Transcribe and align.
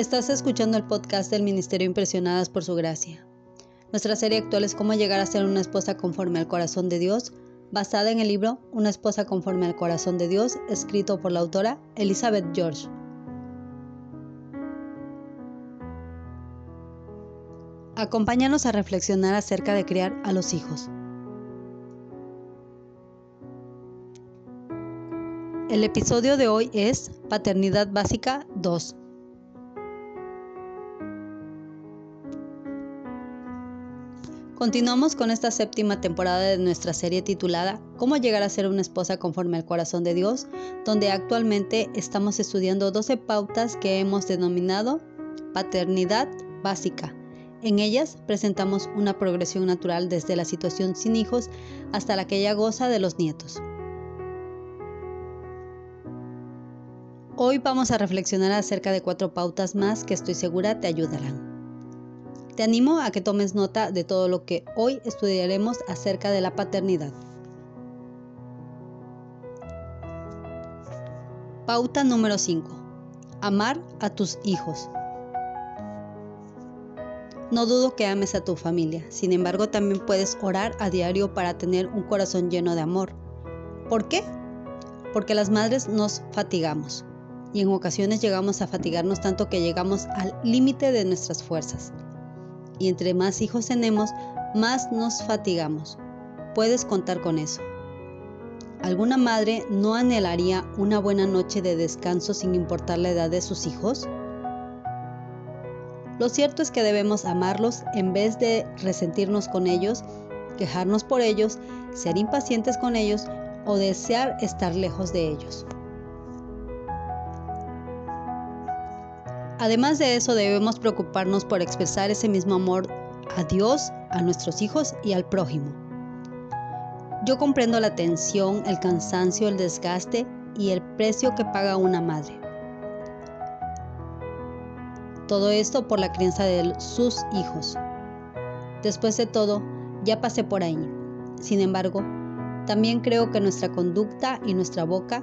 Estás 0.00 0.30
escuchando 0.30 0.78
el 0.78 0.84
podcast 0.84 1.30
del 1.30 1.42
Ministerio 1.42 1.84
Impresionadas 1.84 2.48
por 2.48 2.64
Su 2.64 2.74
Gracia. 2.74 3.22
Nuestra 3.92 4.16
serie 4.16 4.38
actual 4.38 4.64
es 4.64 4.74
Cómo 4.74 4.94
llegar 4.94 5.20
a 5.20 5.26
ser 5.26 5.44
una 5.44 5.60
esposa 5.60 5.98
conforme 5.98 6.38
al 6.38 6.48
corazón 6.48 6.88
de 6.88 6.98
Dios, 6.98 7.34
basada 7.70 8.10
en 8.10 8.18
el 8.18 8.28
libro 8.28 8.60
Una 8.72 8.88
esposa 8.88 9.26
conforme 9.26 9.66
al 9.66 9.76
corazón 9.76 10.16
de 10.16 10.28
Dios, 10.28 10.56
escrito 10.70 11.20
por 11.20 11.32
la 11.32 11.40
autora 11.40 11.78
Elizabeth 11.96 12.46
George. 12.54 12.88
Acompáñanos 17.94 18.64
a 18.64 18.72
reflexionar 18.72 19.34
acerca 19.34 19.74
de 19.74 19.84
criar 19.84 20.18
a 20.24 20.32
los 20.32 20.54
hijos. 20.54 20.88
El 25.68 25.84
episodio 25.84 26.38
de 26.38 26.48
hoy 26.48 26.70
es 26.72 27.10
Paternidad 27.28 27.92
Básica 27.92 28.46
2. 28.54 28.96
Continuamos 34.60 35.16
con 35.16 35.30
esta 35.30 35.50
séptima 35.50 36.02
temporada 36.02 36.42
de 36.42 36.58
nuestra 36.58 36.92
serie 36.92 37.22
titulada 37.22 37.80
Cómo 37.96 38.18
llegar 38.18 38.42
a 38.42 38.50
ser 38.50 38.66
una 38.66 38.82
esposa 38.82 39.16
conforme 39.16 39.56
al 39.56 39.64
corazón 39.64 40.04
de 40.04 40.12
Dios, 40.12 40.48
donde 40.84 41.10
actualmente 41.10 41.88
estamos 41.94 42.38
estudiando 42.38 42.90
12 42.90 43.16
pautas 43.16 43.78
que 43.78 44.00
hemos 44.00 44.28
denominado 44.28 45.00
paternidad 45.54 46.28
básica. 46.62 47.16
En 47.62 47.78
ellas 47.78 48.18
presentamos 48.26 48.90
una 48.94 49.18
progresión 49.18 49.64
natural 49.64 50.10
desde 50.10 50.36
la 50.36 50.44
situación 50.44 50.94
sin 50.94 51.16
hijos 51.16 51.48
hasta 51.92 52.14
la 52.14 52.26
que 52.26 52.40
ella 52.40 52.52
goza 52.52 52.90
de 52.90 52.98
los 52.98 53.18
nietos. 53.18 53.62
Hoy 57.34 57.56
vamos 57.56 57.92
a 57.92 57.96
reflexionar 57.96 58.52
acerca 58.52 58.92
de 58.92 59.00
cuatro 59.00 59.32
pautas 59.32 59.74
más 59.74 60.04
que 60.04 60.12
estoy 60.12 60.34
segura 60.34 60.80
te 60.80 60.86
ayudarán. 60.86 61.49
Te 62.60 62.64
animo 62.64 63.00
a 63.00 63.10
que 63.10 63.22
tomes 63.22 63.54
nota 63.54 63.90
de 63.90 64.04
todo 64.04 64.28
lo 64.28 64.44
que 64.44 64.66
hoy 64.76 65.00
estudiaremos 65.06 65.78
acerca 65.88 66.30
de 66.30 66.42
la 66.42 66.56
paternidad. 66.56 67.10
Pauta 71.64 72.04
número 72.04 72.36
5. 72.36 72.70
Amar 73.40 73.80
a 74.00 74.10
tus 74.10 74.38
hijos. 74.44 74.90
No 77.50 77.64
dudo 77.64 77.96
que 77.96 78.04
ames 78.04 78.34
a 78.34 78.44
tu 78.44 78.56
familia, 78.56 79.06
sin 79.08 79.32
embargo 79.32 79.70
también 79.70 80.04
puedes 80.04 80.36
orar 80.42 80.76
a 80.80 80.90
diario 80.90 81.32
para 81.32 81.56
tener 81.56 81.86
un 81.86 82.02
corazón 82.02 82.50
lleno 82.50 82.74
de 82.74 82.82
amor. 82.82 83.14
¿Por 83.88 84.06
qué? 84.08 84.22
Porque 85.14 85.34
las 85.34 85.48
madres 85.48 85.88
nos 85.88 86.20
fatigamos 86.32 87.06
y 87.54 87.62
en 87.62 87.68
ocasiones 87.68 88.20
llegamos 88.20 88.60
a 88.60 88.66
fatigarnos 88.66 89.22
tanto 89.22 89.48
que 89.48 89.62
llegamos 89.62 90.04
al 90.14 90.38
límite 90.44 90.92
de 90.92 91.06
nuestras 91.06 91.42
fuerzas 91.42 91.94
y 92.80 92.88
entre 92.88 93.14
más 93.14 93.40
hijos 93.40 93.66
tenemos, 93.66 94.10
más 94.56 94.90
nos 94.90 95.22
fatigamos. 95.22 95.98
Puedes 96.56 96.84
contar 96.84 97.20
con 97.20 97.38
eso. 97.38 97.62
¿Alguna 98.82 99.18
madre 99.18 99.64
no 99.70 99.94
anhelaría 99.94 100.64
una 100.78 100.98
buena 100.98 101.26
noche 101.26 101.62
de 101.62 101.76
descanso 101.76 102.34
sin 102.34 102.54
importar 102.54 102.98
la 102.98 103.10
edad 103.10 103.30
de 103.30 103.42
sus 103.42 103.66
hijos? 103.66 104.08
Lo 106.18 106.28
cierto 106.28 106.62
es 106.62 106.70
que 106.70 106.82
debemos 106.82 107.24
amarlos 107.24 107.82
en 107.94 108.12
vez 108.12 108.38
de 108.38 108.66
resentirnos 108.82 109.48
con 109.48 109.66
ellos, 109.66 110.02
quejarnos 110.56 111.04
por 111.04 111.20
ellos, 111.20 111.58
ser 111.94 112.16
impacientes 112.16 112.78
con 112.78 112.96
ellos 112.96 113.26
o 113.66 113.76
desear 113.76 114.36
estar 114.40 114.74
lejos 114.74 115.12
de 115.12 115.28
ellos. 115.28 115.66
Además 119.60 119.98
de 119.98 120.16
eso, 120.16 120.34
debemos 120.34 120.78
preocuparnos 120.78 121.44
por 121.44 121.60
expresar 121.60 122.10
ese 122.10 122.30
mismo 122.30 122.54
amor 122.54 122.86
a 123.36 123.44
Dios, 123.44 123.92
a 124.08 124.22
nuestros 124.22 124.62
hijos 124.62 124.94
y 125.04 125.12
al 125.12 125.28
prójimo. 125.28 125.70
Yo 127.26 127.36
comprendo 127.36 127.78
la 127.78 127.94
tensión, 127.94 128.62
el 128.64 128.80
cansancio, 128.80 129.48
el 129.48 129.58
desgaste 129.58 130.26
y 130.56 130.70
el 130.70 130.80
precio 130.96 131.34
que 131.34 131.44
paga 131.44 131.76
una 131.76 132.00
madre. 132.00 132.40
Todo 135.28 135.50
esto 135.50 135.86
por 135.86 136.00
la 136.00 136.10
crianza 136.10 136.44
de 136.44 136.72
sus 136.80 137.18
hijos. 137.34 137.76
Después 138.82 139.18
de 139.18 139.26
todo, 139.26 139.62
ya 140.04 140.22
pasé 140.22 140.42
por 140.42 140.62
ahí. 140.62 140.78
Sin 141.38 141.60
embargo, 141.60 142.02
también 142.66 143.00
creo 143.00 143.30
que 143.30 143.40
nuestra 143.40 143.70
conducta 143.70 144.40
y 144.46 144.54
nuestra 144.54 144.84
boca 144.84 145.22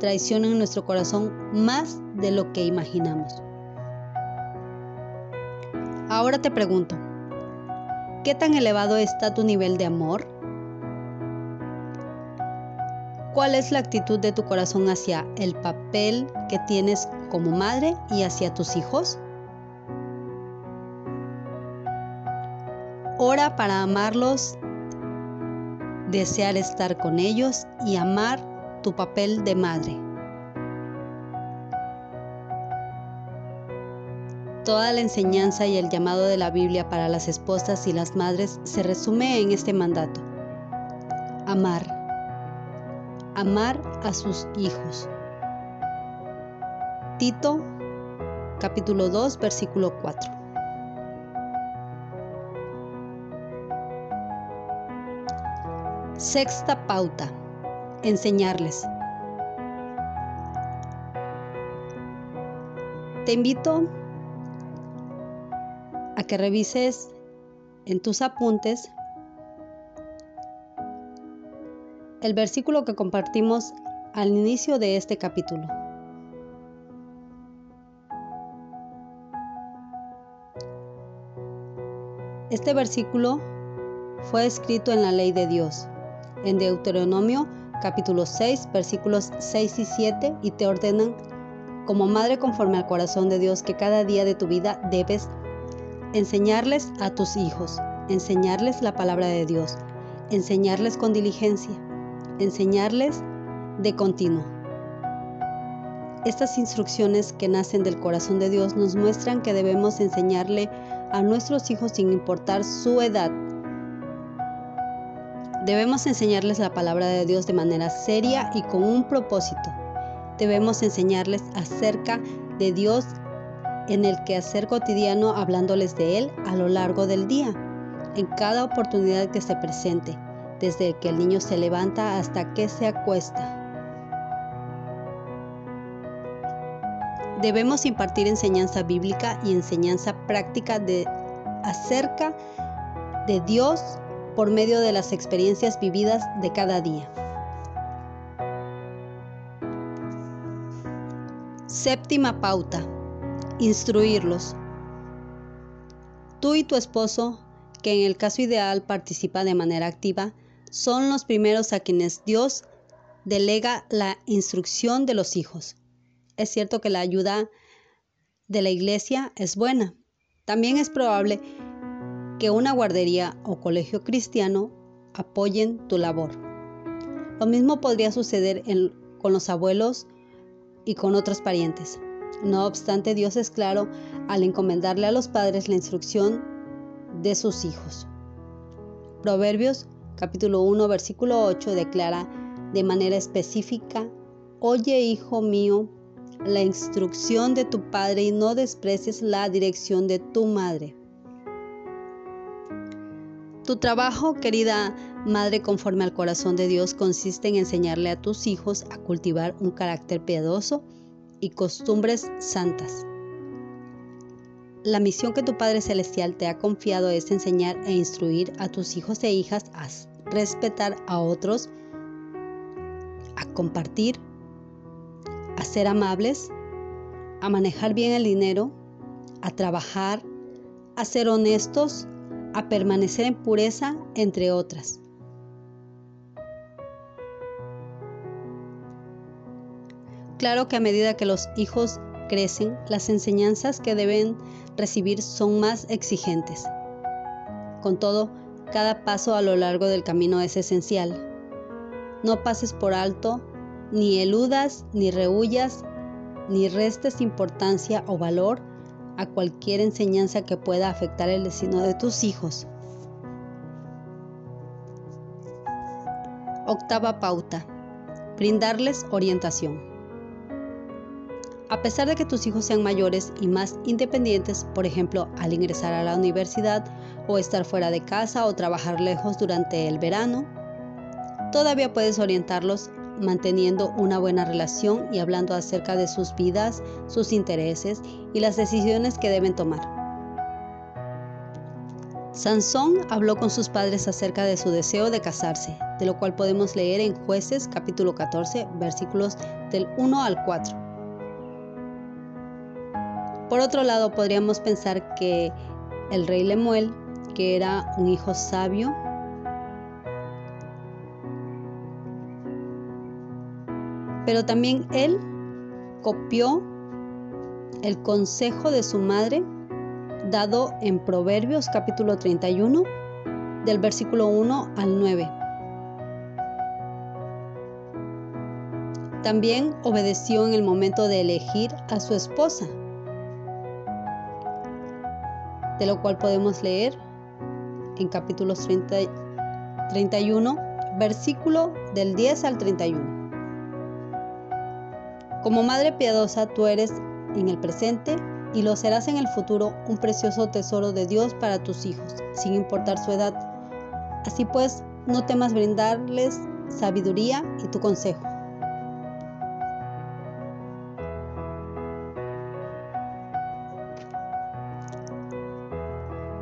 traicionan 0.00 0.58
nuestro 0.58 0.84
corazón 0.84 1.32
más 1.52 2.00
de 2.16 2.32
lo 2.32 2.52
que 2.52 2.64
imaginamos. 2.66 3.40
Ahora 6.10 6.38
te 6.38 6.50
pregunto, 6.50 6.96
¿qué 8.24 8.34
tan 8.34 8.54
elevado 8.54 8.96
está 8.96 9.34
tu 9.34 9.44
nivel 9.44 9.76
de 9.76 9.84
amor? 9.84 10.26
¿Cuál 13.34 13.54
es 13.54 13.70
la 13.70 13.80
actitud 13.80 14.18
de 14.18 14.32
tu 14.32 14.42
corazón 14.44 14.88
hacia 14.88 15.26
el 15.36 15.54
papel 15.54 16.26
que 16.48 16.58
tienes 16.66 17.06
como 17.30 17.50
madre 17.50 17.94
y 18.10 18.22
hacia 18.22 18.54
tus 18.54 18.74
hijos? 18.74 19.18
Ora 23.18 23.54
para 23.54 23.82
amarlos, 23.82 24.56
desear 26.10 26.56
estar 26.56 26.96
con 26.96 27.18
ellos 27.18 27.66
y 27.84 27.96
amar 27.96 28.40
tu 28.82 28.96
papel 28.96 29.44
de 29.44 29.54
madre. 29.54 30.07
Toda 34.68 34.92
la 34.92 35.00
enseñanza 35.00 35.66
y 35.66 35.78
el 35.78 35.88
llamado 35.88 36.26
de 36.26 36.36
la 36.36 36.50
Biblia 36.50 36.90
para 36.90 37.08
las 37.08 37.26
esposas 37.26 37.86
y 37.86 37.94
las 37.94 38.14
madres 38.14 38.60
se 38.64 38.82
resume 38.82 39.40
en 39.40 39.50
este 39.50 39.72
mandato. 39.72 40.20
Amar. 41.46 41.82
Amar 43.34 43.80
a 44.02 44.12
sus 44.12 44.46
hijos. 44.58 45.08
Tito 47.18 47.64
capítulo 48.60 49.08
2 49.08 49.38
versículo 49.38 49.98
4. 50.02 50.32
Sexta 56.18 56.86
pauta. 56.86 57.32
Enseñarles. 58.02 58.86
Te 63.24 63.32
invito 63.32 63.88
a 66.18 66.24
que 66.24 66.36
revises 66.36 67.10
en 67.86 68.00
tus 68.00 68.22
apuntes 68.22 68.90
el 72.22 72.34
versículo 72.34 72.84
que 72.84 72.96
compartimos 72.96 73.72
al 74.14 74.30
inicio 74.30 74.80
de 74.80 74.96
este 74.96 75.16
capítulo. 75.16 75.68
Este 82.50 82.74
versículo 82.74 83.40
fue 84.24 84.44
escrito 84.44 84.90
en 84.90 85.02
la 85.02 85.12
ley 85.12 85.30
de 85.30 85.46
Dios, 85.46 85.86
en 86.44 86.58
Deuteronomio 86.58 87.46
capítulo 87.80 88.26
6, 88.26 88.70
versículos 88.72 89.30
6 89.38 89.78
y 89.78 89.84
7, 89.84 90.34
y 90.42 90.50
te 90.50 90.66
ordenan 90.66 91.14
como 91.86 92.08
madre 92.08 92.40
conforme 92.40 92.76
al 92.76 92.86
corazón 92.86 93.28
de 93.28 93.38
Dios 93.38 93.62
que 93.62 93.76
cada 93.76 94.02
día 94.02 94.24
de 94.24 94.34
tu 94.34 94.48
vida 94.48 94.80
debes 94.90 95.28
enseñarles 96.14 96.92
a 97.00 97.10
tus 97.10 97.36
hijos, 97.36 97.78
enseñarles 98.08 98.82
la 98.82 98.94
palabra 98.94 99.26
de 99.26 99.44
Dios, 99.44 99.76
enseñarles 100.30 100.96
con 100.96 101.12
diligencia, 101.12 101.74
enseñarles 102.38 103.22
de 103.78 103.94
continuo. 103.94 104.44
Estas 106.24 106.58
instrucciones 106.58 107.32
que 107.32 107.48
nacen 107.48 107.84
del 107.84 108.00
corazón 108.00 108.38
de 108.38 108.50
Dios 108.50 108.74
nos 108.74 108.96
muestran 108.96 109.42
que 109.42 109.52
debemos 109.52 110.00
enseñarle 110.00 110.68
a 111.12 111.22
nuestros 111.22 111.70
hijos 111.70 111.92
sin 111.94 112.12
importar 112.12 112.64
su 112.64 113.00
edad. 113.00 113.30
Debemos 115.64 116.06
enseñarles 116.06 116.58
la 116.58 116.72
palabra 116.72 117.06
de 117.06 117.26
Dios 117.26 117.46
de 117.46 117.52
manera 117.52 117.90
seria 117.90 118.50
y 118.54 118.62
con 118.62 118.82
un 118.82 119.04
propósito. 119.04 119.70
Debemos 120.38 120.82
enseñarles 120.82 121.42
acerca 121.54 122.20
de 122.58 122.72
Dios 122.72 123.04
en 123.88 124.04
el 124.04 124.22
quehacer 124.24 124.66
cotidiano 124.66 125.30
hablándoles 125.30 125.96
de 125.96 126.18
Él 126.18 126.32
a 126.46 126.54
lo 126.54 126.68
largo 126.68 127.06
del 127.06 127.26
día, 127.26 127.52
en 128.16 128.26
cada 128.36 128.64
oportunidad 128.64 129.28
que 129.30 129.40
se 129.40 129.56
presente, 129.56 130.16
desde 130.60 130.94
que 130.94 131.08
el 131.08 131.18
niño 131.18 131.40
se 131.40 131.56
levanta 131.56 132.18
hasta 132.18 132.52
que 132.54 132.68
se 132.68 132.86
acuesta. 132.86 133.54
Debemos 137.40 137.86
impartir 137.86 138.26
enseñanza 138.26 138.82
bíblica 138.82 139.40
y 139.44 139.52
enseñanza 139.52 140.14
práctica 140.26 140.78
de, 140.78 141.06
acerca 141.62 142.36
de 143.26 143.40
Dios 143.40 143.80
por 144.34 144.50
medio 144.50 144.80
de 144.80 144.92
las 144.92 145.12
experiencias 145.12 145.78
vividas 145.80 146.22
de 146.42 146.52
cada 146.52 146.80
día. 146.80 147.08
Séptima 151.66 152.40
pauta 152.40 152.80
instruirlos. 153.58 154.54
Tú 156.40 156.54
y 156.54 156.64
tu 156.64 156.76
esposo, 156.76 157.40
que 157.82 157.92
en 157.92 158.06
el 158.06 158.16
caso 158.16 158.42
ideal 158.42 158.82
participa 158.82 159.44
de 159.44 159.54
manera 159.54 159.86
activa, 159.86 160.32
son 160.70 161.10
los 161.10 161.24
primeros 161.24 161.72
a 161.72 161.80
quienes 161.80 162.24
Dios 162.24 162.64
delega 163.24 163.84
la 163.90 164.18
instrucción 164.26 165.06
de 165.06 165.14
los 165.14 165.36
hijos. 165.36 165.76
Es 166.36 166.50
cierto 166.50 166.80
que 166.80 166.90
la 166.90 167.00
ayuda 167.00 167.50
de 168.46 168.62
la 168.62 168.70
iglesia 168.70 169.32
es 169.36 169.56
buena. 169.56 169.94
También 170.44 170.78
es 170.78 170.88
probable 170.88 171.40
que 172.38 172.50
una 172.50 172.72
guardería 172.72 173.36
o 173.44 173.60
colegio 173.60 174.02
cristiano 174.02 174.70
apoyen 175.14 175.88
tu 175.88 175.98
labor. 175.98 176.30
Lo 177.40 177.46
mismo 177.46 177.80
podría 177.80 178.12
suceder 178.12 178.62
con 179.18 179.32
los 179.32 179.48
abuelos 179.48 180.06
y 180.84 180.94
con 180.94 181.14
otros 181.14 181.40
parientes. 181.40 182.00
No 182.42 182.66
obstante, 182.66 183.14
Dios 183.14 183.36
es 183.36 183.50
claro 183.50 183.88
al 184.28 184.42
encomendarle 184.42 185.06
a 185.06 185.12
los 185.12 185.28
padres 185.28 185.68
la 185.68 185.74
instrucción 185.74 186.42
de 187.22 187.34
sus 187.34 187.64
hijos. 187.64 188.06
Proverbios 189.22 189.86
capítulo 190.16 190.62
1 190.62 190.88
versículo 190.88 191.44
8 191.44 191.72
declara 191.72 192.28
de 192.72 192.84
manera 192.84 193.16
específica, 193.16 194.08
Oye 194.60 195.00
hijo 195.00 195.40
mío, 195.40 195.88
la 196.44 196.62
instrucción 196.62 197.54
de 197.54 197.64
tu 197.64 197.90
padre 197.90 198.24
y 198.24 198.32
no 198.32 198.54
desprecies 198.54 199.22
la 199.22 199.48
dirección 199.48 200.06
de 200.08 200.18
tu 200.18 200.46
madre. 200.46 200.94
Tu 203.64 203.76
trabajo, 203.76 204.34
querida 204.34 204.96
madre 205.26 205.60
conforme 205.60 206.04
al 206.04 206.12
corazón 206.12 206.56
de 206.56 206.68
Dios, 206.68 206.94
consiste 206.94 207.48
en 207.48 207.56
enseñarle 207.56 208.10
a 208.10 208.20
tus 208.20 208.46
hijos 208.46 208.84
a 208.90 208.98
cultivar 208.98 209.54
un 209.60 209.70
carácter 209.70 210.24
piadoso 210.24 210.82
y 211.40 211.50
costumbres 211.50 212.30
santas. 212.38 213.06
La 214.84 215.00
misión 215.00 215.34
que 215.34 215.42
tu 215.42 215.58
Padre 215.58 215.80
Celestial 215.80 216.34
te 216.36 216.46
ha 216.46 216.58
confiado 216.58 217.10
es 217.10 217.30
enseñar 217.30 217.76
e 217.84 217.92
instruir 217.92 218.52
a 218.58 218.68
tus 218.68 218.96
hijos 218.96 219.22
e 219.24 219.32
hijas 219.32 219.64
a 219.74 219.86
respetar 220.30 220.96
a 221.06 221.18
otros, 221.18 221.68
a 223.36 223.44
compartir, 223.54 224.16
a 225.56 225.64
ser 225.64 225.88
amables, 225.88 226.50
a 227.40 227.48
manejar 227.48 227.94
bien 227.94 228.12
el 228.12 228.24
dinero, 228.24 228.70
a 229.42 229.50
trabajar, 229.50 230.22
a 230.96 231.04
ser 231.04 231.28
honestos, 231.28 232.06
a 232.54 232.68
permanecer 232.68 233.26
en 233.26 233.34
pureza, 233.34 233.96
entre 234.14 234.52
otras. 234.52 235.00
Claro 240.38 240.68
que 240.68 240.76
a 240.76 240.80
medida 240.80 241.14
que 241.14 241.26
los 241.26 241.48
hijos 241.56 241.98
crecen, 242.28 242.78
las 242.88 243.08
enseñanzas 243.08 243.80
que 243.80 243.96
deben 243.96 244.36
recibir 244.76 245.20
son 245.20 245.58
más 245.58 245.86
exigentes. 245.90 246.64
Con 247.82 247.98
todo, 247.98 248.30
cada 248.72 249.04
paso 249.04 249.34
a 249.34 249.42
lo 249.42 249.56
largo 249.56 249.86
del 249.86 250.04
camino 250.04 250.40
es 250.40 250.56
esencial. 250.56 251.28
No 252.22 252.44
pases 252.44 252.72
por 252.72 252.94
alto, 252.94 253.40
ni 253.90 254.20
eludas, 254.20 254.84
ni 254.92 255.10
rehuyas, 255.10 255.84
ni 256.48 256.68
restes 256.68 257.20
importancia 257.20 258.04
o 258.06 258.16
valor 258.16 258.60
a 259.16 259.26
cualquier 259.26 259.80
enseñanza 259.80 260.42
que 260.42 260.56
pueda 260.56 260.88
afectar 260.88 261.28
el 261.28 261.44
destino 261.44 261.80
de 261.80 261.94
tus 261.94 262.22
hijos. 262.22 262.66
Octava 266.66 267.18
pauta. 267.18 267.66
Brindarles 268.36 269.04
orientación. 269.10 269.87
A 271.70 271.82
pesar 271.82 272.08
de 272.08 272.14
que 272.14 272.24
tus 272.24 272.46
hijos 272.46 272.64
sean 272.64 272.82
mayores 272.82 273.30
y 273.42 273.46
más 273.46 273.76
independientes, 273.84 274.66
por 274.74 274.86
ejemplo, 274.86 275.28
al 275.36 275.52
ingresar 275.52 275.92
a 275.92 276.02
la 276.02 276.16
universidad 276.16 276.84
o 277.26 277.36
estar 277.36 277.66
fuera 277.66 277.90
de 277.90 278.02
casa 278.02 278.46
o 278.46 278.54
trabajar 278.54 279.00
lejos 279.00 279.36
durante 279.36 279.86
el 279.86 279.98
verano, 279.98 280.46
todavía 281.52 281.92
puedes 281.92 282.18
orientarlos 282.18 282.88
manteniendo 283.20 283.90
una 283.98 284.18
buena 284.18 284.46
relación 284.46 285.12
y 285.12 285.18
hablando 285.18 285.52
acerca 285.52 285.94
de 285.94 286.08
sus 286.08 286.34
vidas, 286.36 286.82
sus 287.06 287.32
intereses 287.34 288.00
y 288.32 288.40
las 288.40 288.56
decisiones 288.56 289.18
que 289.18 289.28
deben 289.28 289.54
tomar. 289.54 289.80
Sansón 292.32 293.00
habló 293.10 293.36
con 293.36 293.50
sus 293.50 293.68
padres 293.68 294.08
acerca 294.08 294.44
de 294.44 294.56
su 294.56 294.70
deseo 294.70 295.10
de 295.10 295.20
casarse, 295.20 295.76
de 295.98 296.06
lo 296.06 296.18
cual 296.18 296.34
podemos 296.34 296.76
leer 296.76 297.00
en 297.00 297.14
jueces 297.26 297.68
capítulo 297.68 298.14
14 298.14 298.66
versículos 298.78 299.36
del 299.70 299.86
1 299.98 300.22
al 300.22 300.44
4. 300.44 300.87
Por 303.48 303.60
otro 303.60 303.82
lado, 303.82 304.12
podríamos 304.12 304.60
pensar 304.60 305.14
que 305.14 305.52
el 306.10 306.26
rey 306.26 306.44
Lemuel, 306.44 306.94
que 307.34 307.56
era 307.56 307.92
un 307.98 308.08
hijo 308.08 308.34
sabio, 308.34 308.94
Pero 314.28 314.44
también 314.44 314.86
él 314.92 315.18
copió 316.02 316.62
el 317.82 317.96
consejo 318.02 318.70
de 318.70 318.82
su 318.82 318.98
madre 318.98 319.42
dado 320.30 320.74
en 320.82 320.98
Proverbios 320.98 321.66
capítulo 321.72 322.18
31 322.18 322.82
del 323.64 323.78
versículo 323.78 324.26
1 324.26 324.74
al 324.76 325.00
9. 325.00 325.30
También 329.22 329.74
obedeció 329.82 330.46
en 330.46 330.52
el 330.52 330.62
momento 330.62 331.08
de 331.08 331.22
elegir 331.22 331.70
a 331.88 331.98
su 331.98 332.12
esposa, 332.12 332.66
de 335.78 335.86
lo 335.86 336.00
cual 336.00 336.18
podemos 336.18 336.62
leer 336.62 336.98
en 337.96 338.08
capítulos 338.08 338.66
31, 338.66 340.56
versículo 340.98 341.72
del 341.94 342.14
10 342.14 342.44
al 342.44 342.58
31. 342.58 343.18
Como 345.42 345.62
madre 345.62 345.92
piadosa, 345.92 346.46
tú 346.46 346.66
eres 346.66 346.92
en 347.36 347.48
el 347.48 347.58
presente 347.58 348.16
y 348.54 348.62
lo 348.62 348.76
serás 348.76 349.08
en 349.08 349.16
el 349.16 349.28
futuro 349.28 349.74
un 349.88 349.98
precioso 349.98 350.48
tesoro 350.48 350.92
de 350.92 351.06
Dios 351.06 351.34
para 351.34 351.62
tus 351.62 351.86
hijos, 351.86 352.16
sin 352.32 352.54
importar 352.54 352.98
su 352.98 353.12
edad. 353.12 353.34
Así 354.26 354.44
pues, 354.44 354.82
no 355.06 355.24
temas 355.24 355.54
brindarles 355.54 356.40
sabiduría 356.68 357.42
y 357.62 357.68
tu 357.68 357.80
consejo. 357.80 358.27